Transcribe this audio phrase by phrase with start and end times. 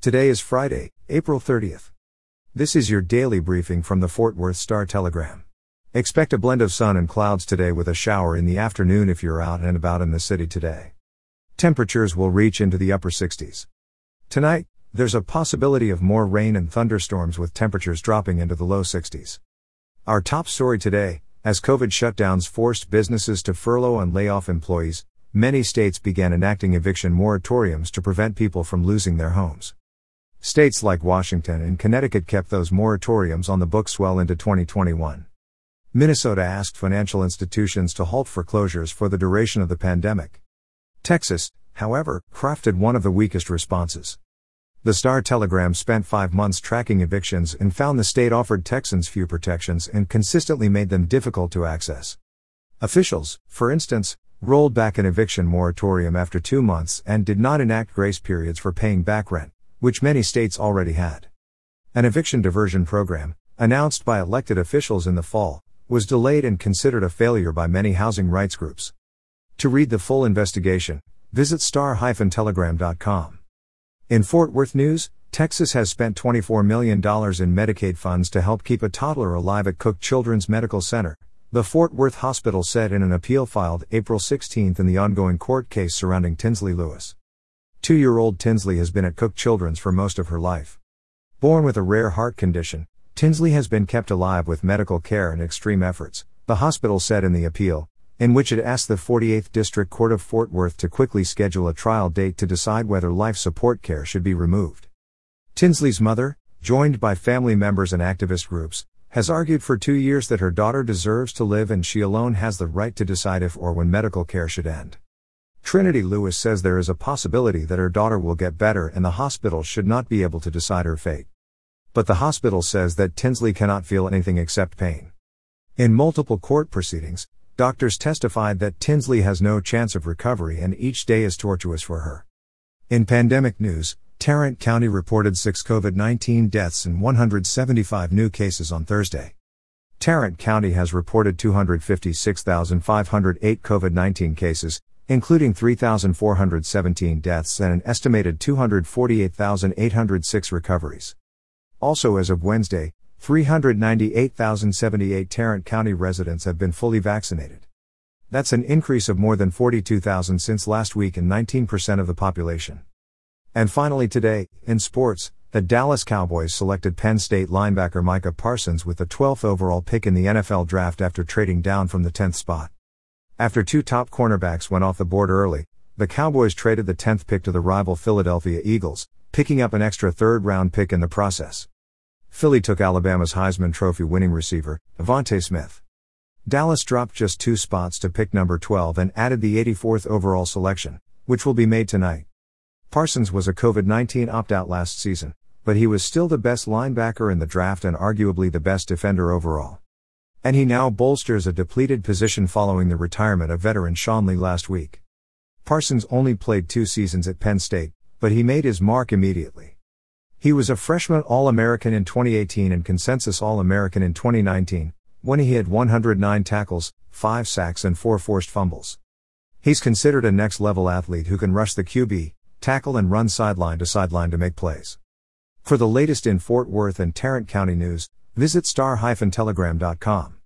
[0.00, 1.90] Today is Friday, April 30th.
[2.54, 5.44] This is your daily briefing from the Fort Worth Star Telegram.
[5.92, 9.22] Expect a blend of sun and clouds today with a shower in the afternoon if
[9.22, 10.94] you're out and about in the city today.
[11.58, 13.66] Temperatures will reach into the upper 60s.
[14.30, 18.80] Tonight, there's a possibility of more rain and thunderstorms with temperatures dropping into the low
[18.80, 19.38] 60s.
[20.06, 25.04] Our top story today as COVID shutdowns forced businesses to furlough and lay off employees,
[25.34, 29.74] many states began enacting eviction moratoriums to prevent people from losing their homes.
[30.42, 35.26] States like Washington and Connecticut kept those moratoriums on the books well into 2021.
[35.92, 40.40] Minnesota asked financial institutions to halt foreclosures for the duration of the pandemic.
[41.02, 44.18] Texas, however, crafted one of the weakest responses.
[44.82, 49.26] The Star Telegram spent five months tracking evictions and found the state offered Texans few
[49.26, 52.16] protections and consistently made them difficult to access.
[52.80, 57.92] Officials, for instance, rolled back an eviction moratorium after two months and did not enact
[57.92, 61.26] grace periods for paying back rent, which many states already had.
[61.94, 67.02] An eviction diversion program, announced by elected officials in the fall, was delayed and considered
[67.02, 68.92] a failure by many housing rights groups.
[69.58, 71.00] To read the full investigation,
[71.32, 73.38] visit star-telegram.com.
[74.08, 78.82] In Fort Worth news, Texas has spent $24 million in Medicaid funds to help keep
[78.82, 81.16] a toddler alive at Cook Children's Medical Center,
[81.52, 85.68] the Fort Worth Hospital said in an appeal filed April 16 in the ongoing court
[85.68, 87.16] case surrounding Tinsley Lewis.
[87.82, 90.78] Two year old Tinsley has been at Cook Children's for most of her life.
[91.40, 95.40] Born with a rare heart condition, Tinsley has been kept alive with medical care and
[95.40, 99.90] extreme efforts, the hospital said in the appeal, in which it asked the 48th District
[99.90, 103.80] Court of Fort Worth to quickly schedule a trial date to decide whether life support
[103.80, 104.88] care should be removed.
[105.54, 110.40] Tinsley's mother, joined by family members and activist groups, has argued for two years that
[110.40, 113.72] her daughter deserves to live and she alone has the right to decide if or
[113.72, 114.98] when medical care should end.
[115.70, 119.12] Trinity Lewis says there is a possibility that her daughter will get better and the
[119.12, 121.26] hospital should not be able to decide her fate.
[121.94, 125.12] But the hospital says that Tinsley cannot feel anything except pain.
[125.76, 131.06] In multiple court proceedings, doctors testified that Tinsley has no chance of recovery and each
[131.06, 132.26] day is tortuous for her.
[132.88, 138.84] In pandemic news, Tarrant County reported 6 COVID 19 deaths and 175 new cases on
[138.84, 139.34] Thursday.
[140.00, 150.52] Tarrant County has reported 256,508 COVID 19 cases, including 3,417 deaths and an estimated 248,806
[150.52, 151.16] recoveries.
[151.80, 157.66] Also, as of Wednesday, 398,078 Tarrant County residents have been fully vaccinated.
[158.30, 162.82] That's an increase of more than 42,000 since last week and 19% of the population.
[163.52, 168.98] And finally, today, in sports, the Dallas Cowboys selected Penn State linebacker Micah Parsons with
[168.98, 172.70] the 12th overall pick in the NFL draft after trading down from the 10th spot.
[173.40, 175.64] After two top cornerbacks went off the board early,
[175.96, 180.12] the Cowboys traded the 10th pick to the rival Philadelphia Eagles, picking up an extra
[180.12, 181.66] third round pick in the process.
[182.28, 185.80] Philly took Alabama's Heisman Trophy winning receiver, DeVonta Smith.
[186.46, 191.00] Dallas dropped just two spots to pick number 12 and added the 84th overall selection,
[191.24, 192.26] which will be made tonight.
[192.90, 195.32] Parsons was a COVID 19 opt out last season,
[195.64, 199.32] but he was still the best linebacker in the draft and arguably the best defender
[199.32, 199.78] overall.
[200.42, 204.70] And he now bolsters a depleted position following the retirement of veteran Sean Lee last
[204.70, 205.02] week.
[205.66, 209.76] Parsons only played two seasons at Penn State, but he made his mark immediately.
[210.38, 215.38] He was a freshman All American in 2018 and consensus All American in 2019, when
[215.40, 218.98] he had 109 tackles, 5 sacks, and 4 forced fumbles.
[219.60, 223.78] He's considered a next level athlete who can rush the QB, tackle, and run sideline
[223.80, 224.96] to sideline to make plays.
[225.60, 230.39] For the latest in Fort Worth and Tarrant County news, visit star-telegram.com.